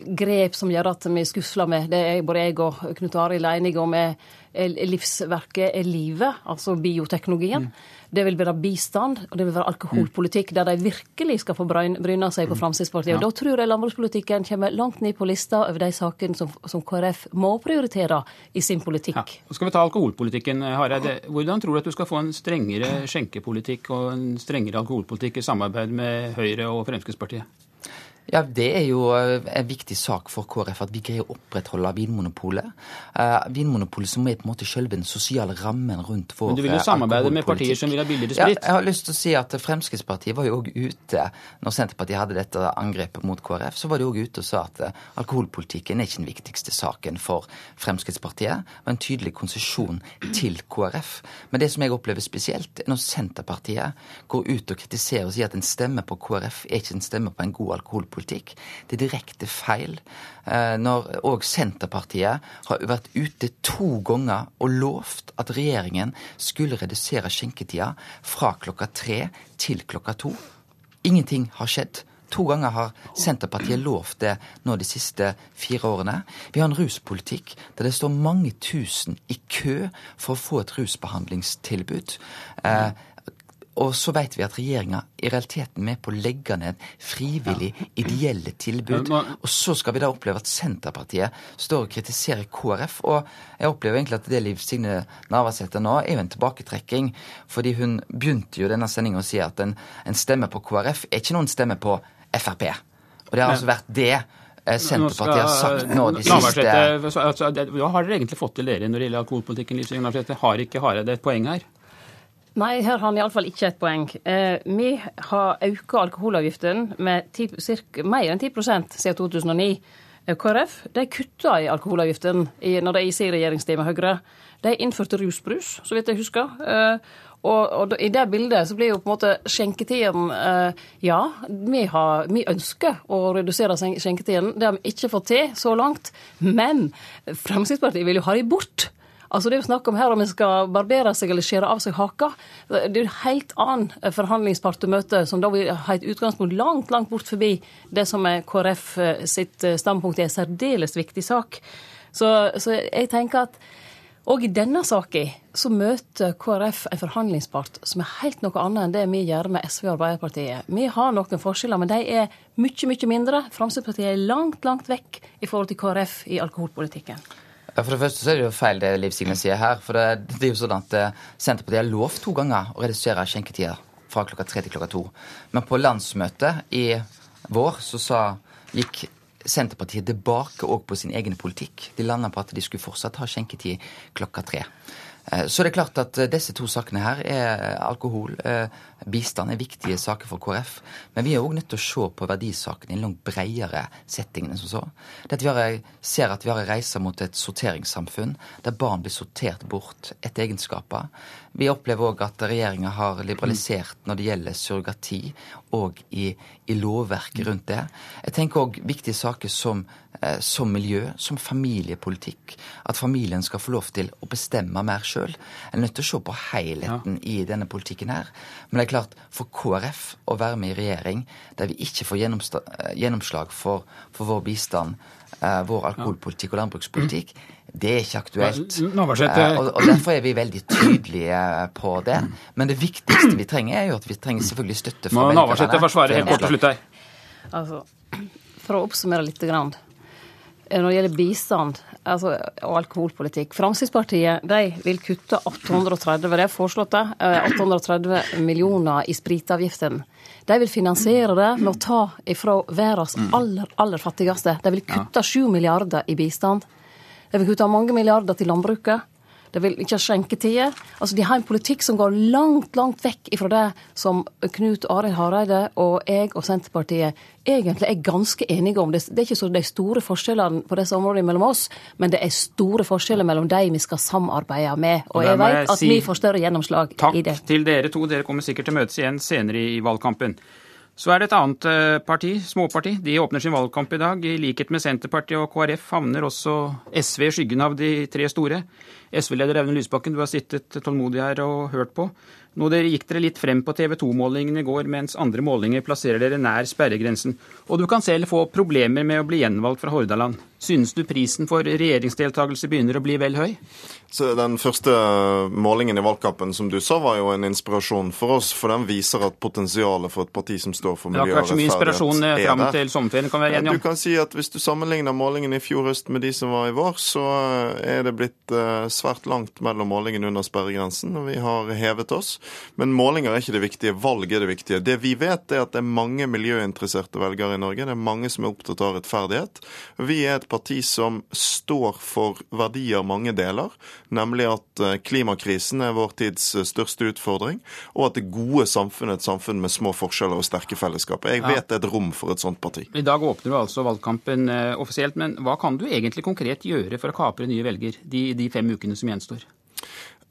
grep 0.00 0.56
som 0.56 0.70
gjør 0.72 0.94
at 0.94 1.08
vi 1.12 1.24
skusler 1.28 1.68
med. 1.68 1.90
Det 1.92 2.00
er 2.00 2.22
både 2.24 2.46
jeg 2.46 2.56
og 2.64 2.80
Knut 2.96 3.18
Arild 3.20 3.44
enige 3.50 3.82
om 3.82 3.92
er 3.94 4.14
livsverket 4.54 5.70
er 5.74 5.86
livet, 5.86 6.42
altså 6.44 6.74
bioteknologien. 6.80 7.68
Mm. 7.68 7.98
Det 8.10 8.24
vil 8.26 8.38
være 8.38 8.54
bistand, 8.58 9.20
og 9.30 9.38
det 9.38 9.46
vil 9.46 9.54
være 9.54 9.68
alkoholpolitikk, 9.70 10.50
der 10.56 10.66
de 10.66 10.82
virkelig 10.82 11.40
skal 11.44 11.54
få 11.54 11.66
bryne 11.70 12.30
seg 12.34 12.50
på 12.50 12.56
mm. 12.56 12.58
Fremskrittspartiet. 12.58 13.14
Og 13.16 13.22
Da 13.22 13.30
tror 13.30 13.62
jeg 13.62 13.70
landbrukspolitikken 13.70 14.48
kommer 14.48 14.74
langt 14.74 15.00
ned 15.00 15.14
på 15.14 15.28
lista 15.30 15.62
over 15.68 15.78
de 15.78 15.92
sakene 15.94 16.34
som, 16.34 16.50
som 16.66 16.82
KrF 16.82 17.28
må 17.38 17.52
prioritere 17.62 18.22
i 18.52 18.64
sin 18.64 18.82
politikk. 18.82 19.20
Ja. 19.20 19.54
Skal 19.54 19.70
vi 19.70 19.76
ta 19.76 19.84
alkoholpolitikken, 19.86 20.66
Hareide. 20.66 21.20
Hvordan 21.30 21.62
tror 21.62 21.76
du 21.76 21.82
at 21.84 21.90
du 21.90 21.94
skal 21.94 22.10
få 22.10 22.18
en 22.24 22.34
strengere 22.34 23.06
skjenkepolitikk 23.10 23.92
og 23.94 24.12
en 24.16 24.28
strengere 24.42 24.82
alkoholpolitikk 24.82 25.38
i 25.38 25.46
samarbeid 25.46 25.94
med 25.94 26.38
Høyre 26.38 26.72
og 26.74 26.86
Fremskrittspartiet? 26.90 27.69
Ja, 28.32 28.42
Det 28.42 28.68
er 28.76 28.84
jo 28.86 29.08
eh, 29.16 29.40
en 29.58 29.66
viktig 29.66 29.96
sak 29.98 30.30
for 30.30 30.46
KrF 30.50 30.84
at 30.84 30.92
vi 30.94 31.02
greier 31.02 31.26
å 31.26 31.34
opprettholde 31.34 31.90
Vinmonopolet. 31.96 32.68
Uh, 33.16 33.40
Vinmonopolet 33.50 34.10
som 34.12 34.28
er 34.30 34.36
på 34.38 34.46
en 34.46 34.52
måte 34.52 34.68
selve 34.68 34.94
den 34.94 35.02
sosiale 35.08 35.56
rammen 35.58 35.98
rundt 36.06 36.34
vår 36.38 36.52
Men 36.52 36.58
Du 36.60 36.62
vil 36.62 36.74
jo 36.76 36.78
eh, 36.78 36.86
samarbeide 36.86 37.32
med 37.34 37.46
partier 37.48 37.78
som 37.78 37.90
vil 37.90 37.98
ha 37.98 38.06
billigere 38.06 38.36
sprit? 38.36 38.60
Ja, 38.60 38.68
jeg 38.68 38.76
har 38.76 38.86
lyst 38.86 39.08
til 39.08 39.14
å 39.14 39.18
si 39.18 39.34
at 39.38 39.56
Fremskrittspartiet 39.58 40.38
var 40.38 40.46
jo 40.46 40.60
òg 40.60 40.70
ute 40.70 41.24
når 41.64 41.74
Senterpartiet 41.74 42.20
hadde 42.20 42.36
dette 42.38 42.70
angrepet 42.70 43.26
mot 43.26 43.42
KrF. 43.42 43.80
Så 43.80 43.90
var 43.90 43.98
de 43.98 44.06
òg 44.06 44.20
ute 44.20 44.44
og 44.44 44.46
sa 44.46 44.62
at 44.68 45.00
alkoholpolitikken 45.18 45.98
er 45.98 46.06
ikke 46.06 46.22
den 46.22 46.30
viktigste 46.30 46.74
saken 46.74 47.18
for 47.18 47.50
Fremskrittspartiet. 47.82 48.62
og 48.84 48.94
en 48.94 49.00
tydelig 49.00 49.34
konsesjon 49.34 49.98
til 50.36 50.60
KrF. 50.70 51.10
Men 51.50 51.64
det 51.64 51.72
som 51.74 51.82
jeg 51.82 51.94
opplever 51.94 52.22
spesielt, 52.22 52.84
er 52.84 52.90
når 52.90 53.02
Senterpartiet 53.02 53.98
går 54.30 54.46
ut 54.46 54.70
og 54.70 54.78
kritiserer 54.84 55.26
og 55.26 55.34
sier 55.34 55.50
at 55.50 55.58
en 55.58 55.66
stemme 55.66 56.06
på 56.06 56.18
KrF 56.28 56.64
er 56.70 56.78
ikke 56.78 56.94
en 57.00 57.04
stemme 57.04 57.34
på 57.34 57.42
en 57.42 57.56
god 57.56 57.78
alkoholpolitikk 57.80 58.09
politikk. 58.12 58.54
Det 58.88 58.96
er 58.96 59.04
direkte 59.06 59.48
feil. 59.50 59.98
Eh, 60.46 60.76
når 60.80 61.22
òg 61.26 61.46
Senterpartiet 61.46 62.44
har 62.68 62.86
vært 62.90 63.10
ute 63.14 63.52
to 63.66 64.00
ganger 64.06 64.50
og 64.58 64.76
lovt 64.82 65.34
at 65.40 65.54
regjeringen 65.56 66.14
skulle 66.36 66.78
redusere 66.80 67.30
skjenketida 67.32 67.92
fra 68.22 68.54
klokka 68.60 68.90
tre 68.92 69.20
til 69.60 69.84
klokka 69.86 70.16
to. 70.26 70.34
Ingenting 71.04 71.50
har 71.56 71.70
skjedd. 71.70 72.04
To 72.30 72.44
ganger 72.46 72.70
har 72.70 72.90
Senterpartiet 73.18 73.80
lovt 73.82 74.20
det 74.22 74.36
nå 74.66 74.76
de 74.78 74.86
siste 74.86 75.32
fire 75.58 75.88
årene. 75.88 76.20
Vi 76.54 76.62
har 76.62 76.70
en 76.70 76.76
ruspolitikk 76.78 77.56
der 77.78 77.88
det 77.88 77.94
står 77.96 78.12
mange 78.14 78.52
tusen 78.62 79.18
i 79.28 79.40
kø 79.50 79.88
for 80.16 80.36
å 80.36 80.38
få 80.38 80.60
et 80.62 80.74
rusbehandlingstilbud. 80.78 82.16
Eh, 82.64 82.90
og 83.78 83.92
så 83.94 84.10
vet 84.12 84.34
vi 84.34 84.42
at 84.42 84.56
regjeringa 84.58 84.98
i 85.22 85.28
realiteten 85.30 85.84
er 85.84 85.86
med 85.86 86.00
på 86.02 86.10
å 86.10 86.16
legge 86.18 86.56
ned 86.58 86.80
frivillig 86.98 87.70
ideelle 88.02 88.52
tilbud. 88.58 89.12
Og 89.14 89.46
så 89.48 89.76
skal 89.78 89.94
vi 89.94 90.02
da 90.02 90.10
oppleve 90.10 90.42
at 90.42 90.50
Senterpartiet 90.50 91.36
står 91.54 91.86
og 91.86 91.94
kritiserer 91.94 92.48
KrF. 92.50 92.98
Og 93.06 93.30
jeg 93.60 93.70
opplever 93.70 94.00
egentlig 94.00 94.18
at 94.18 94.28
det 94.32 94.42
Liv 94.42 94.60
Signe 94.62 94.98
Navarsete 95.30 95.82
nå 95.82 96.00
er 96.02 96.18
jo 96.18 96.24
en 96.24 96.32
tilbaketrekking. 96.34 97.12
Fordi 97.50 97.76
hun 97.78 97.96
begynte 98.10 98.64
jo 98.64 98.72
denne 98.72 98.90
sendinga 98.90 99.22
å 99.22 99.26
si 99.30 99.40
at 99.42 99.62
en, 99.62 99.76
en 99.78 100.18
stemme 100.18 100.50
på 100.50 100.64
KrF 100.66 101.06
er 101.08 101.22
ikke 101.22 101.38
noen 101.38 101.50
stemme 101.50 101.78
på 101.80 101.96
Frp. 102.36 102.68
Og 103.30 103.34
det 103.36 103.42
har 103.44 103.54
altså 103.54 103.70
vært 103.70 103.90
det 103.94 104.12
eh, 104.18 104.78
Senterpartiet 104.82 105.46
har 105.46 105.56
sagt 105.56 105.94
nå 105.94 106.10
de 106.18 106.26
siste 106.26 106.66
Hva 107.70 107.90
har 107.94 108.06
dere 108.06 108.18
egentlig 108.18 108.38
fått 108.38 108.58
til 108.58 108.70
dere 108.70 108.90
når 108.90 108.98
det 108.98 109.08
gjelder 109.12 109.24
alkoholpolitikken? 109.24 110.40
Har 110.42 110.66
ikke 110.66 110.82
Hareide 110.82 111.14
et 111.14 111.22
poeng 111.22 111.46
her? 111.54 111.70
Nei, 112.58 112.80
her 112.82 112.98
har 112.98 113.04
han 113.04 113.18
iallfall 113.18 113.46
ikke 113.46 113.68
et 113.68 113.78
poeng. 113.78 114.08
Eh, 114.26 114.58
vi 114.66 114.96
har 114.98 115.60
auka 115.62 116.00
alkoholavgiftene 116.02 116.98
med 116.98 117.30
10, 117.32 117.60
cirka, 117.62 118.02
mer 118.02 118.32
enn 118.32 118.42
10% 118.42 118.96
siden 118.98 119.18
2009. 119.20 119.70
Eh, 120.26 120.36
KrF 120.36 120.76
de 120.94 121.06
kutta 121.06 121.60
i 121.62 121.70
alkoholavgiften 121.70 122.48
når 122.58 122.98
de 122.98 123.06
i 123.06 123.14
sin 123.14 123.32
regjeringstid 123.32 123.78
med 123.78 123.86
Høyre. 123.86 124.18
De 124.64 124.74
innførte 124.76 125.16
rusbrus, 125.20 125.78
så 125.84 125.94
vidt 125.96 126.10
jeg 126.10 126.18
husker. 126.20 126.50
Eh, 126.60 126.98
og, 127.40 127.72
og, 127.72 127.94
i 127.96 128.10
det 128.12 128.26
bildet 128.28 128.68
så 128.68 128.76
blir 128.76 128.90
jo 128.90 128.98
på 129.00 129.08
en 129.08 129.14
måte 129.14 129.30
skjenketiden 129.48 130.28
eh, 130.34 130.80
Ja, 131.06 131.20
vi, 131.48 131.86
har, 131.88 132.28
vi, 132.28 132.44
ønsker 132.50 133.00
å 133.08 133.30
redusere 133.38 133.78
skjenketiden. 133.80 134.52
Det 134.60 134.68
har 134.68 134.76
vi 134.76 134.92
ikke 134.92 135.08
fått 135.12 135.30
til 135.32 135.54
så 135.56 135.72
langt. 135.78 136.12
Men 136.44 136.90
Fremskrittspartiet 137.24 138.04
vil 138.04 138.20
jo 138.20 138.26
ha 138.28 138.36
de 138.36 138.44
bort. 138.44 138.90
Altså 139.30 139.50
Det 139.50 139.56
er 139.56 139.62
jo 139.62 139.68
snakk 139.68 139.88
om 139.88 139.98
her 139.98 140.10
om 140.10 140.22
en 140.22 140.30
skal 140.30 140.70
barbere 140.74 141.12
seg 141.14 141.30
eller 141.30 141.44
skjære 141.46 141.68
av 141.70 141.82
seg 141.82 141.94
haka. 141.94 142.32
Det 142.68 142.88
er 142.88 142.98
jo 142.98 143.06
en 143.06 143.18
helt 143.22 143.52
annen 143.62 144.14
forhandlingspart 144.16 144.86
å 144.86 144.90
møte, 144.90 145.22
som 145.30 145.42
da 145.42 145.52
vil 145.54 145.70
ha 145.70 145.94
et 145.94 146.06
utgangspunkt 146.06 146.56
langt, 146.58 146.90
langt 146.90 147.12
bort 147.12 147.30
forbi 147.30 147.52
det 147.94 148.08
som 148.10 148.26
er 148.26 148.42
KrF 148.48 148.86
eh, 148.98 149.22
sitt 149.30 149.62
eh, 149.66 149.78
standpunkt 149.78 150.18
i 150.18 150.26
en 150.26 150.34
særdeles 150.34 150.98
viktig 150.98 151.22
sak. 151.22 151.60
Så, 152.10 152.26
så 152.58 152.74
jeg 152.80 153.12
tenker 153.12 153.46
at 153.46 153.60
og 154.30 154.42
i 154.44 154.50
denne 154.52 154.82
saka 154.84 155.22
så 155.56 155.70
møter 155.72 156.34
KrF 156.38 156.84
en 156.92 157.00
forhandlingspart 157.00 157.80
som 157.88 158.02
er 158.04 158.10
helt 158.20 158.44
noe 158.44 158.62
annet 158.62 158.84
enn 158.84 158.94
det 158.94 159.04
vi 159.14 159.22
gjør 159.30 159.48
med 159.56 159.64
SV 159.64 159.88
og 159.88 159.94
Arbeiderpartiet. 159.94 160.68
Vi 160.68 160.86
har 160.92 161.14
noen 161.16 161.42
forskjeller, 161.42 161.80
men 161.80 161.90
de 161.90 162.02
er 162.04 162.28
mye, 162.60 162.90
mye 162.90 163.10
mindre. 163.10 163.44
Fremskrittspartiet 163.54 164.12
er 164.12 164.26
langt, 164.28 164.60
langt 164.66 164.90
vekk 164.92 165.22
i 165.40 165.48
forhold 165.48 165.72
til 165.72 165.80
KrF 165.80 166.18
i 166.28 166.42
alkoholpolitikken. 166.44 167.39
Ja, 167.76 167.84
For 167.84 167.94
det 167.94 168.00
første 168.02 168.24
så 168.24 168.32
er 168.32 168.40
det 168.40 168.48
jo 168.48 168.54
feil 168.54 168.80
det 168.82 168.90
Liv 168.98 169.14
Signe 169.14 169.36
sier 169.38 169.58
her. 169.60 169.78
For 169.84 169.98
det, 169.98 170.26
det, 170.32 170.42
er 170.42 170.52
jo 170.52 170.58
sånn 170.62 170.76
at 170.76 170.96
eh, 170.96 171.22
Senterpartiet 171.38 171.82
har 171.82 171.90
lovt 171.90 172.22
to 172.24 172.34
ganger 172.36 172.72
å 172.74 172.84
redusere 172.84 173.26
skjenketida 173.28 173.76
fra 174.10 174.26
klokka 174.26 174.46
tre 174.48 174.64
til 174.64 174.74
klokka 174.74 174.90
to. 174.90 175.04
Men 175.54 175.66
på 175.66 175.78
landsmøtet 175.78 176.74
i 176.74 176.84
vår 177.54 177.78
så 177.84 178.00
sa, 178.02 178.20
gikk 178.74 179.04
Senterpartiet 179.40 180.04
tilbake 180.10 180.66
òg 180.68 180.82
på 180.88 180.98
sin 180.98 181.14
egen 181.16 181.36
politikk. 181.40 181.92
De 181.96 182.04
landa 182.04 182.28
på 182.32 182.42
at 182.42 182.50
de 182.56 182.64
skulle 182.64 182.82
fortsatt 182.82 183.20
ha 183.22 183.28
skjenketid 183.30 183.80
klokka 184.18 184.44
tre. 184.46 184.64
Eh, 185.26 185.46
så 185.46 185.62
det 185.62 185.72
er 185.72 185.76
klart 185.76 186.00
at 186.00 186.18
eh, 186.18 186.30
disse 186.32 186.54
to 186.56 186.68
sakene 186.70 187.02
her 187.04 187.22
er 187.24 187.64
alkohol, 187.84 188.36
bistand, 189.10 189.52
er 189.52 189.60
viktige 189.60 189.96
saker 190.00 190.28
for 190.28 190.42
KrF. 190.42 190.78
Men 191.16 191.24
vi 191.24 191.34
er 191.36 191.44
òg 191.44 191.54
nødt 191.56 191.70
til 191.72 191.78
å 191.78 191.84
se 191.84 192.06
på 192.16 192.28
verdisakene 192.28 192.92
i 192.94 192.98
en 192.98 193.04
langt 193.06 193.22
bredere 193.24 193.86
setting 194.04 194.50
enn 194.50 194.60
som 194.60 194.72
så. 194.74 194.82
Det 195.24 195.40
at 195.40 195.44
vi 195.46 195.80
ser 196.04 196.32
at 196.32 196.44
vi 196.44 196.52
har 196.52 196.60
en 196.60 196.68
reise 196.68 197.00
mot 197.00 197.22
et 197.24 197.36
sorteringssamfunn 197.36 198.36
der 198.64 198.76
barn 198.76 199.04
blir 199.04 199.14
sortert 199.14 199.64
bort 199.68 200.12
etter 200.20 200.44
egenskaper. 200.44 201.08
Vi 201.52 201.66
opplever 201.70 202.12
òg 202.12 202.20
at 202.22 202.42
regjeringa 202.46 202.92
har 202.94 203.24
liberalisert 203.26 204.06
når 204.06 204.18
det 204.18 204.26
gjelder 204.28 204.54
surrogati, 204.56 205.20
og 205.74 205.98
i, 206.10 206.30
i 206.70 206.76
lovverket 206.78 207.46
rundt 207.46 207.66
det. 207.70 207.80
Jeg 208.24 208.36
tenker 208.36 208.62
òg 208.62 208.78
viktige 208.86 209.16
saker 209.18 209.50
som, 209.50 209.82
eh, 210.09 210.09
som, 210.44 210.68
miljø, 210.72 211.06
som 211.16 211.38
familiepolitikk. 211.40 212.56
At 212.84 212.98
familien 212.98 213.44
skal 213.46 213.62
få 213.62 213.72
lov 213.72 213.90
til 213.96 214.10
å 214.20 214.28
bestemme 214.30 214.82
mer 214.84 215.04
sjøl. 215.06 215.32
En 215.70 215.78
er 215.78 215.86
nødt 215.86 215.94
til 215.96 216.04
å 216.04 216.08
se 216.10 216.20
på 216.26 216.34
helheten 216.50 217.16
ja. 217.16 217.22
i 217.24 217.36
denne 217.48 217.68
politikken 217.70 218.12
her. 218.12 218.28
Men 218.68 218.80
det 218.80 218.86
er 218.86 218.92
klart, 218.94 219.16
for 219.32 219.48
KrF 219.54 220.02
å 220.28 220.36
være 220.40 220.58
med 220.60 220.74
i 220.74 220.78
regjering 220.82 221.24
der 221.56 221.72
vi 221.72 221.78
ikke 221.86 222.08
får 222.08 222.20
eh, 222.26 222.92
gjennomslag 223.00 223.54
for, 223.54 223.88
for 224.16 224.28
vår 224.28 224.44
bistand, 224.50 225.00
eh, 225.40 225.62
vår 225.68 225.88
alkoholpolitikk 225.94 226.54
og 226.54 226.62
landbrukspolitikk, 226.64 227.34
mm 227.36 227.56
det 227.72 227.90
er 227.90 228.00
ikke 228.02 228.18
aktuelt. 228.18 228.78
Eh, 228.80 229.58
og, 229.58 229.68
og, 229.74 229.82
Derfor 229.86 230.12
er 230.12 230.24
vi 230.24 230.32
veldig 230.36 230.62
tydelige 230.66 231.42
på 231.74 231.92
det. 232.06 232.18
Men 232.54 232.70
det 232.70 232.76
viktigste 232.80 233.36
vi 233.38 233.46
trenger, 233.48 233.78
er 233.78 233.92
jo 233.92 233.98
at 234.00 234.08
vi 234.08 234.16
trenger 234.18 234.46
selvfølgelig 234.48 234.76
støtte 234.80 235.12
fra 235.12 235.28
velgerne. 235.28 235.40
Navarsete 235.40 235.82
forsvarer 235.84 236.20
helt 236.20 236.32
kort 236.32 236.44
til 236.44 236.54
slutt 236.54 236.66
her. 236.66 236.80
Altså, 237.60 237.82
for 238.64 238.78
å 238.78 238.82
oppsummere 238.88 239.26
litt. 239.26 239.38
Grann. 239.40 239.72
Når 240.70 240.86
det 240.86 240.94
gjelder 240.94 241.16
bistand 241.16 241.78
altså, 242.04 242.36
og 242.62 242.76
alkoholpolitikk 242.78 243.54
Fremskrittspartiet 243.56 244.44
de 244.46 244.60
vil 244.84 245.00
kutte 245.02 245.40
830 245.50 246.30
det 246.30 246.44
er 246.44 246.52
foreslått 246.52 246.94
det, 246.94 247.02
830 247.50 248.14
eh, 248.16 248.32
millioner 248.44 249.08
i 249.10 249.14
spritavgiften. 249.16 250.00
De 250.46 250.58
vil 250.62 250.70
finansiere 250.70 251.34
det 251.34 251.50
med 251.60 251.72
å 251.72 251.78
ta 251.82 252.00
ifra 252.24 252.60
verdens 252.70 253.16
aller, 253.34 253.66
aller 253.82 254.02
fattigste. 254.02 254.56
De 254.62 254.74
vil 254.74 254.86
kutte 254.86 255.22
7 255.26 255.48
milliarder 255.50 256.06
i 256.06 256.16
bistand. 256.18 256.66
De 257.30 257.38
vil 257.38 257.52
kutte 257.52 257.68
mange 257.70 257.94
milliarder 257.94 258.38
til 258.38 258.50
landbruket. 258.50 259.06
De 259.54 259.62
vil 259.64 259.76
ikke 259.80 259.96
ha 259.96 260.02
skjenketider. 260.02 260.76
Altså, 261.00 261.16
de 261.18 261.26
har 261.26 261.40
en 261.40 261.46
politikk 261.46 261.84
som 261.84 261.98
går 261.98 262.14
langt, 262.32 262.76
langt 262.78 263.02
vekk 263.04 263.32
ifra 263.34 263.50
det 263.52 263.64
som 263.98 264.22
Knut 264.56 264.86
Arild 264.92 265.18
Hareide 265.18 265.60
og 265.80 266.00
jeg 266.08 266.30
og 266.34 266.46
Senterpartiet 266.46 267.18
egentlig 267.48 267.88
er 267.88 268.00
ganske 268.04 268.46
enige 268.52 268.80
om. 268.82 268.92
Det, 268.92 269.02
er 269.10 269.24
ikke 269.24 269.38
så 269.38 269.48
de 269.52 269.62
store 269.64 270.04
forskjellene 270.04 270.64
på 270.68 270.78
disse 270.78 270.96
områdene 270.96 271.26
mellom 271.26 271.48
oss, 271.48 271.66
men 271.98 272.12
det 272.12 272.22
er 272.22 272.32
store 272.34 272.86
forskjeller 272.86 273.26
mellom 273.26 273.48
de 273.50 273.62
vi 273.74 273.82
skal 273.82 274.00
samarbeide 274.02 274.76
med. 274.80 275.06
Og 275.14 275.24
jeg 275.26 275.40
vet 275.40 275.60
at 275.66 275.78
si 275.80 275.90
vi 275.90 276.00
får 276.04 276.20
større 276.20 276.42
gjennomslag 276.42 276.96
i 277.14 277.22
det. 277.22 277.38
Takk 277.40 277.46
til 277.50 277.66
dere 277.66 277.92
to. 277.92 278.06
Dere 278.10 278.26
kommer 278.26 278.44
sikkert 278.44 278.70
til 278.70 278.76
møtes 278.76 278.98
igjen 279.00 279.20
senere 279.22 279.62
i 279.76 279.80
valgkampen. 279.84 280.36
Så 281.00 281.14
er 281.14 281.22
det 281.22 281.30
et 281.30 281.36
annet 281.36 281.64
eh, 281.64 281.98
parti, 282.04 282.34
småparti. 282.44 282.98
De 283.00 283.14
åpner 283.22 283.40
sin 283.40 283.54
valgkamp 283.54 283.92
i 283.96 284.00
dag. 284.02 284.24
I 284.26 284.36
likhet 284.42 284.72
med 284.74 284.82
Senterpartiet 284.84 285.38
og 285.40 285.48
KrF 285.54 285.86
havner 285.94 286.26
også 286.28 286.56
SV 286.92 287.24
i 287.24 287.30
skyggen 287.38 287.64
av 287.64 287.76
de 287.78 287.92
tre 288.12 288.26
store. 288.28 288.58
SV-leder 289.10 289.58
Evne 289.62 289.74
Lysbakken, 289.74 290.14
du 290.14 290.22
har 290.22 290.30
sittet 290.30 290.76
tålmodig 290.84 291.22
her 291.22 291.42
og 291.42 291.72
hørt 291.74 291.94
på. 291.96 292.10
Nå 292.58 292.66
dere 292.66 292.90
gikk 292.90 293.04
dere 293.06 293.22
litt 293.22 293.38
frem 293.38 293.60
på 293.62 293.74
TV 293.78 293.94
2-målingen 293.98 294.58
i 294.58 294.64
går, 294.66 294.88
mens 294.90 295.14
andre 295.18 295.42
målinger 295.46 295.84
plasserer 295.86 296.18
dere 296.18 296.38
nær 296.38 296.66
sperregrensen. 296.66 297.36
Og 297.70 297.78
du 297.78 297.86
kan 297.90 298.02
selv 298.02 298.26
få 298.30 298.48
problemer 298.50 299.06
med 299.06 299.22
å 299.22 299.26
bli 299.26 299.44
gjenvalgt 299.44 299.84
fra 299.84 299.92
Hordaland. 299.94 300.38
Synes 300.60 300.90
du 300.92 301.04
prisen 301.08 301.48
for 301.48 301.64
regjeringsdeltakelse 301.64 302.68
begynner 302.68 302.98
å 302.98 303.00
bli 303.04 303.14
vel 303.22 303.38
høy? 303.38 303.54
Så 304.10 304.34
Den 304.36 304.58
første 304.60 304.92
målingen 305.54 305.96
i 305.96 306.02
valgkampen 306.04 306.50
som 306.52 306.68
du 306.68 306.80
sa, 306.82 306.98
var 307.00 307.20
jo 307.20 307.30
en 307.32 307.46
inspirasjon 307.48 308.10
for 308.12 308.40
oss. 308.40 308.50
For 308.52 308.74
den 308.74 308.84
viser 308.88 309.22
at 309.24 309.38
potensialet 309.40 310.12
for 310.12 310.26
et 310.26 310.34
parti 310.34 310.58
som 310.60 310.74
står 310.74 310.98
for 310.98 311.14
miljø 311.14 311.30
og 311.30 311.38
rettferdighet, 311.38 311.46
er 311.46 311.46
der. 311.46 311.46
Det 311.46 311.46
har 311.46 311.46
ikke 311.46 311.54
så 311.54 311.60
mye 311.62 311.70
inspirasjon 311.70 312.28
eh, 312.28 312.44
fram 312.44 312.64
til 312.74 312.92
sommerferien, 312.92 313.30
kan 313.30 313.44
være 313.46 313.60
enig 313.62 313.72
om. 313.72 313.78
Du 313.78 313.86
kan 313.86 314.00
si 314.00 314.16
at 314.18 314.34
Hvis 314.36 314.50
du 314.50 314.58
sammenligner 314.58 315.16
målingen 315.16 315.54
i 315.54 315.62
fjor 315.62 315.86
høst 315.88 316.10
med 316.10 316.26
de 316.26 316.34
som 316.34 316.50
var 316.52 316.68
i 316.68 316.74
vår, 316.76 316.98
så 316.98 317.24
er 317.80 318.04
det 318.04 318.16
blitt 318.18 318.52
eh, 318.52 318.90
svært 319.00 319.26
langt 319.30 319.62
mellom 319.64 319.90
målingen 319.90 320.28
under 320.28 320.44
sperregrensen, 320.46 321.16
og 321.18 321.28
vi 321.30 321.38
har 321.40 321.70
hevet 321.76 322.12
oss. 322.14 322.36
Men 322.80 322.94
målinger 322.96 323.32
er 323.32 323.42
ikke 323.42 323.56
det 323.56 323.64
viktige, 323.64 323.96
valg 323.96 324.32
er 324.32 324.44
det 324.44 324.50
viktige. 324.52 324.82
Det 324.84 324.98
vi 325.02 325.14
vet, 325.18 325.50
er 325.50 325.64
at 325.64 325.74
det 325.74 325.82
er 325.82 325.88
mange 325.88 326.28
miljøinteresserte 326.30 327.20
velgere 327.22 327.56
i 327.56 327.62
Norge. 327.62 327.86
Det 327.88 327.96
er 327.96 328.06
mange 328.10 328.30
som 328.32 328.46
er 328.46 328.52
opptatt 328.52 328.84
av 328.84 328.98
rettferdighet. 328.98 329.62
Vi 329.98 330.20
er 330.26 330.38
et 330.38 330.48
parti 330.50 330.80
som 330.86 331.22
står 331.36 331.98
for 332.00 332.40
verdier 332.54 333.04
mange 333.06 333.34
deler, 333.36 333.72
nemlig 334.14 334.48
at 334.50 334.84
eh, 334.84 334.96
klimakrisen 335.02 335.82
er 335.84 335.96
vår 335.96 336.14
tids 336.20 336.50
eh, 336.54 336.66
største 336.68 337.10
utfordring, 337.10 337.60
og 337.94 338.10
at 338.10 338.18
det 338.18 338.26
gode 338.32 338.66
samfunnet 338.70 339.16
er 339.16 339.20
et 339.20 339.28
samfunn 339.28 339.62
med 339.62 339.72
små 339.72 339.94
forskjeller 339.96 340.40
og 340.40 340.46
sterke 340.46 340.78
fellesskap. 340.78 341.28
Jeg 341.30 341.44
vet 341.46 341.68
det 341.70 341.78
er 341.78 341.82
et 341.82 341.90
rom 341.92 342.10
for 342.16 342.34
et 342.34 342.42
sånt 342.42 342.60
parti. 342.62 342.86
I 342.94 343.04
dag 343.06 343.22
åpner 343.22 343.52
du 343.52 343.58
altså 343.58 343.84
valgkampen 343.86 344.48
eh, 344.52 344.74
offisielt, 344.80 345.18
men 345.20 345.36
hva 345.44 345.56
kan 345.60 345.78
du 345.80 345.86
egentlig 345.88 346.24
konkret 346.26 346.66
gjøre 346.68 347.00
for 347.00 347.12
å 347.12 347.16
kapre 347.16 347.48
nye 347.50 347.64
velger 347.66 347.98
de, 348.02 348.24
de 348.38 348.50
fem 348.52 348.70
ukene 348.70 348.89
som 348.96 349.08
gjenstår? 349.08 349.46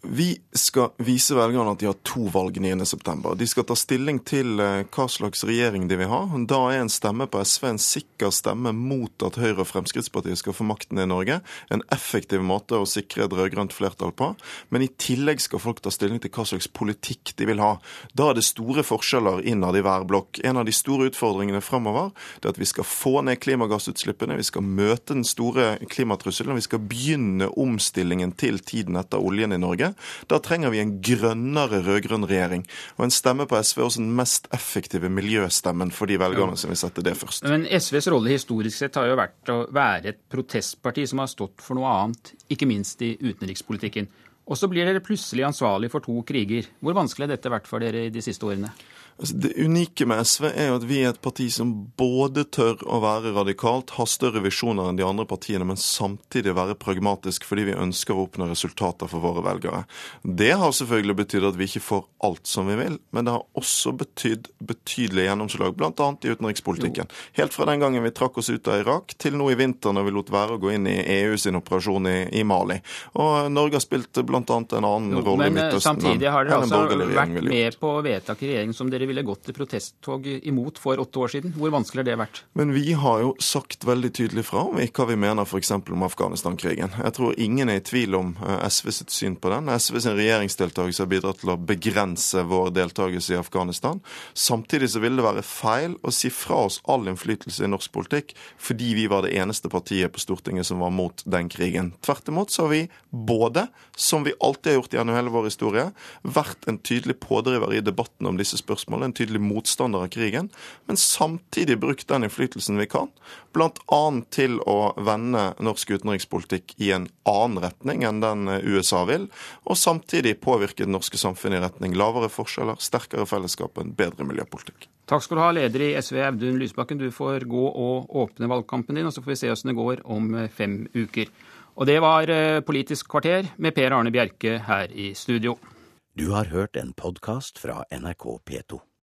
Vi 0.01 0.41
skal 0.55 0.93
vise 1.03 1.35
velgerne 1.35 1.73
at 1.73 1.81
de 1.81 1.87
har 1.89 1.97
to 2.07 2.29
valg 2.31 2.55
9.9. 2.55 3.33
De 3.35 3.47
skal 3.47 3.65
ta 3.67 3.75
stilling 3.75 4.21
til 4.23 4.61
eh, 4.63 4.85
hva 4.95 5.05
slags 5.11 5.43
regjering 5.43 5.89
de 5.91 5.97
vil 5.99 6.07
ha. 6.07 6.21
Da 6.47 6.59
er 6.71 6.85
en 6.85 6.91
stemme 6.91 7.27
på 7.27 7.41
SV 7.43 7.65
en 7.67 7.81
sikker 7.83 8.31
stemme 8.31 8.71
mot 8.71 9.25
at 9.27 9.35
Høyre 9.41 9.65
og 9.65 9.67
Fremskrittspartiet 9.67 10.39
skal 10.39 10.55
få 10.55 10.63
makten 10.69 11.01
i 11.03 11.07
Norge. 11.09 11.41
En 11.67 11.83
effektiv 11.91 12.45
måte 12.47 12.79
å 12.79 12.87
sikre 12.87 13.25
et 13.27 13.35
rød-grønt 13.35 13.75
flertall 13.75 14.13
på. 14.15 14.29
Men 14.71 14.85
i 14.85 14.89
tillegg 15.03 15.43
skal 15.43 15.59
folk 15.59 15.83
ta 15.83 15.91
stilling 15.91 16.23
til 16.23 16.31
hva 16.31 16.47
slags 16.47 16.71
politikk 16.71 17.35
de 17.35 17.49
vil 17.51 17.59
ha. 17.59 17.73
Da 18.15 18.29
er 18.31 18.39
det 18.39 18.47
store 18.47 18.87
forskjeller 18.87 19.43
innad 19.51 19.81
i 19.81 19.83
hver 19.83 20.07
blokk. 20.07 20.39
En 20.47 20.61
av 20.63 20.69
de 20.69 20.75
store 20.75 21.11
utfordringene 21.11 21.59
framover 21.65 22.13
er 22.39 22.53
at 22.53 22.61
vi 22.61 22.69
skal 22.71 22.87
få 22.87 23.17
ned 23.27 23.43
klimagassutslippene, 23.43 24.39
vi 24.39 24.47
skal 24.47 24.63
møte 24.63 25.11
den 25.11 25.27
store 25.27 25.73
klimatrusselen, 25.91 26.55
vi 26.55 26.67
skal 26.69 26.87
begynne 26.87 27.51
omstillingen 27.59 28.31
til 28.39 28.63
tiden 28.63 28.95
etter 29.03 29.19
oljen 29.19 29.51
i 29.51 29.59
Norge. 29.59 29.88
Da 30.31 30.39
trenger 30.43 30.73
vi 30.73 30.81
en 30.83 30.95
grønnere 31.03 31.81
rød-grønn 31.85 32.27
regjering. 32.29 32.65
Og 32.97 33.07
en 33.07 33.13
stemme 33.13 33.47
på 33.49 33.59
SV 33.59 33.81
er 33.81 33.87
også 33.87 34.03
den 34.03 34.13
mest 34.17 34.49
effektive 34.55 35.11
miljøstemmen 35.13 35.93
for 35.95 36.09
de 36.09 36.19
velgerne 36.21 36.57
som 36.59 36.73
vil 36.73 36.79
sette 36.81 37.03
det 37.05 37.15
først. 37.19 37.47
Men 37.49 37.67
SVs 37.67 38.09
rolle 38.13 38.33
historisk 38.33 38.77
sett 38.81 38.99
har 38.99 39.09
jo 39.09 39.19
vært 39.19 39.53
å 39.53 39.59
være 39.75 40.13
et 40.13 40.23
protestparti 40.31 41.07
som 41.09 41.23
har 41.23 41.31
stått 41.31 41.63
for 41.63 41.79
noe 41.79 41.91
annet, 41.91 42.33
ikke 42.51 42.69
minst 42.69 43.01
i 43.05 43.15
utenrikspolitikken. 43.19 44.09
Og 44.49 44.57
så 44.57 44.69
blir 44.69 44.87
dere 44.87 45.03
plutselig 45.05 45.45
ansvarlig 45.45 45.91
for 45.93 46.01
to 46.01 46.15
kriger. 46.25 46.65
Hvor 46.81 46.97
vanskelig 46.97 47.27
har 47.27 47.35
dette 47.35 47.51
vært 47.53 47.69
for 47.69 47.83
dere 47.83 48.07
de 48.09 48.23
siste 48.25 48.47
årene? 48.47 48.71
Altså, 49.19 49.35
det 49.35 49.51
unike 49.57 50.05
med 50.07 50.21
SV 50.23 50.45
er 50.47 50.69
jo 50.69 50.77
at 50.79 50.85
vi 50.87 51.01
er 51.03 51.09
et 51.11 51.19
parti 51.19 51.49
som 51.51 51.73
både 51.99 52.45
tør 52.55 52.79
å 52.87 53.01
være 53.03 53.33
radikalt, 53.35 53.91
ha 53.97 54.05
større 54.07 54.39
visjoner 54.45 54.87
enn 54.87 54.99
de 54.99 55.03
andre 55.03 55.25
partiene, 55.27 55.67
men 55.67 55.79
samtidig 55.79 56.55
være 56.55 56.77
pragmatisk 56.79 57.43
fordi 57.47 57.65
vi 57.67 57.75
ønsker 57.75 58.15
å 58.15 58.23
oppnå 58.23 58.47
resultater 58.47 59.11
for 59.11 59.23
våre 59.23 59.43
velgere. 59.43 59.81
Det 60.23 60.53
har 60.61 60.71
selvfølgelig 60.75 61.17
betydd 61.19 61.47
at 61.49 61.59
vi 61.59 61.67
ikke 61.67 61.83
får 61.83 62.05
alt 62.29 62.47
som 62.47 62.71
vi 62.71 62.77
vil, 62.79 62.95
men 63.11 63.27
det 63.27 63.35
har 63.35 63.59
også 63.59 63.91
betydd 63.99 64.47
betydelig 64.69 65.27
gjennomslag, 65.27 65.75
bl.a. 65.75 65.91
i 66.23 66.31
utenrikspolitikken. 66.31 67.11
Helt 67.41 67.55
fra 67.55 67.67
den 67.67 67.83
gangen 67.83 68.07
vi 68.07 68.13
trakk 68.15 68.39
oss 68.39 68.49
ut 68.53 68.71
av 68.71 68.79
Irak, 68.85 69.17
til 69.19 69.35
nå 69.35 69.49
i 69.51 69.59
vinter 69.59 69.95
når 69.95 70.07
vi 70.07 70.15
lot 70.15 70.31
være 70.31 70.55
å 70.55 70.63
gå 70.63 70.71
inn 70.77 70.87
i 70.87 70.95
EU 71.19 71.35
sin 71.35 71.59
operasjon 71.59 72.07
i, 72.07 72.17
i 72.39 72.45
Mali. 72.47 72.79
Og 73.19 73.51
Norge 73.51 73.81
har 73.81 73.83
spilt 73.83 74.23
bl.a. 74.23 74.39
en 74.47 74.89
annen 74.93 75.19
rolle 75.19 75.49
i 75.49 75.51
eh, 75.51 75.55
Midtøsten. 75.59 75.99
Men 75.99 76.07
samtidig 76.07 76.31
har 76.31 76.47
dere 76.47 76.63
altså 76.63 76.81
vært 77.19 77.51
med 77.51 77.79
på 77.83 77.93
vedtak 78.05 78.47
i 78.47 78.53
regjeringen 78.53 78.79
som 78.79 78.87
dere 78.91 79.08
ville 79.09 79.25
gått 79.25 79.43
til 79.47 79.57
protesttog 79.57 80.27
imot 80.39 80.79
for 80.81 81.01
åtte 81.01 81.21
år 81.21 81.33
siden. 81.33 81.53
Hvor 81.57 81.73
vanskelig 81.73 82.03
har 82.03 82.09
det 82.11 82.17
vært? 82.21 82.41
Men 82.59 82.73
vi 82.75 82.93
har 82.97 83.23
jo 83.23 83.33
sagt 83.43 83.85
veldig 83.87 84.11
tydelig 84.15 84.45
fra 84.47 84.65
om 84.69 84.79
hva 84.79 85.07
vi 85.09 85.17
mener 85.19 85.47
f.eks. 85.47 85.71
om 85.77 86.05
Afghanistan-krigen. 86.07 86.95
Jeg 87.03 87.15
tror 87.17 87.37
ingen 87.41 87.71
er 87.71 87.81
i 87.81 87.85
tvil 87.85 88.17
om 88.19 88.33
eh, 88.45 88.65
SV 88.69 88.91
sitt 88.99 89.15
syn 89.15 89.37
på 89.39 89.51
den. 89.53 89.71
SV 89.73 89.99
sin 90.05 90.17
regjeringsdeltakelse 90.19 91.05
har 91.05 91.11
bidratt 91.11 91.41
til 91.43 91.53
å 91.53 91.59
begrense 91.59 92.43
vår 92.49 92.73
deltakelse 92.77 93.35
i 93.35 93.39
Afghanistan. 93.39 94.01
Samtidig 94.33 94.91
så 94.93 95.03
vil 95.03 95.19
det 95.19 95.25
være 95.25 95.45
feil 95.45 95.97
å 96.03 96.13
si 96.13 96.31
fra 96.33 96.65
oss 96.67 96.79
all 96.89 97.07
innflytelse 97.09 97.65
i 97.65 97.71
norsk 97.71 97.93
politikk 97.95 98.35
fordi 98.59 98.93
vi 98.97 99.07
var 99.09 99.25
det 99.25 99.33
eneste 99.39 99.71
partiet 99.71 100.13
på 100.13 100.21
Stortinget 100.21 100.67
som 100.67 100.83
var 100.83 100.93
mot 100.93 101.23
den 101.25 101.49
krigen. 101.51 101.93
Tvert 102.05 102.27
imot 102.29 102.53
så 102.53 102.67
har 102.67 102.73
vi 102.73 102.81
både, 103.09 103.67
som 103.97 104.23
vi 104.23 104.35
alltid 104.39 104.71
har 104.71 104.79
gjort 104.79 104.93
gjennom 104.93 105.17
hele 105.17 105.33
vår 105.33 105.47
historie, 105.49 105.85
vært 106.21 106.67
en 106.69 106.77
tydelig 106.77 107.19
pådriver 107.23 107.73
i 107.73 107.83
debatten 107.85 108.27
om 108.29 108.37
disse 108.39 108.59
spørsmålene 108.59 108.98
en 109.03 109.13
tydelig 109.15 109.41
motstander 109.41 110.05
av 110.05 110.11
krigen, 110.13 110.49
men 110.89 110.97
samtidig 110.97 111.79
brukt 111.79 112.07
den 112.09 112.27
innflytelsen 112.27 112.79
vi 112.79 112.87
kan, 112.89 113.09
bl.a. 113.55 114.01
til 114.33 114.59
å 114.69 114.93
vende 114.97 115.49
norsk 115.63 115.95
utenrikspolitikk 115.97 116.75
i 116.77 116.91
en 116.95 117.09
annen 117.29 117.63
retning 117.63 118.05
enn 118.07 118.21
den 118.23 118.47
USA 118.63 119.05
vil, 119.09 119.29
og 119.65 119.79
samtidig 119.79 120.39
påvirke 120.43 120.85
det 120.85 120.93
norske 120.93 121.19
samfunnet 121.21 121.59
i 121.59 121.65
retning 121.65 121.97
lavere 121.97 122.31
forskjeller, 122.33 122.79
sterkere 122.83 123.27
fellesskap 123.29 123.77
og 123.77 123.85
en 123.85 123.95
bedre 123.97 124.27
miljøpolitikk. 124.27 124.89
Takk 125.09 125.25
skal 125.25 125.39
du 125.39 125.41
ha, 125.41 125.53
leder 125.57 125.85
i 125.87 125.93
SV 125.97 126.19
Audun 126.21 126.59
Lysbakken. 126.61 126.99
Du 127.01 127.09
får 127.13 127.47
gå 127.49 127.63
og 127.65 128.11
åpne 128.13 128.49
valgkampen 128.51 128.99
din, 128.99 129.07
og 129.09 129.15
så 129.15 129.23
får 129.25 129.33
vi 129.33 129.39
se 129.41 129.49
åssen 129.49 129.71
det 129.71 129.79
går 129.79 130.03
om 130.05 130.35
fem 130.53 130.83
uker. 130.93 131.31
Og 131.79 131.87
det 131.89 131.97
var 132.03 132.29
Politisk 132.67 133.09
kvarter 133.09 133.49
med 133.57 133.73
Per 133.73 133.95
Arne 133.95 134.13
Bjerke 134.13 134.59
her 134.67 134.93
i 134.93 135.13
studio. 135.17 135.55
Du 136.19 136.29
har 136.35 136.51
hørt 136.51 136.75
en 136.75 136.93
podkast 136.93 137.57
fra 137.57 137.85
NRK 137.95 138.25
P2. 138.43 138.88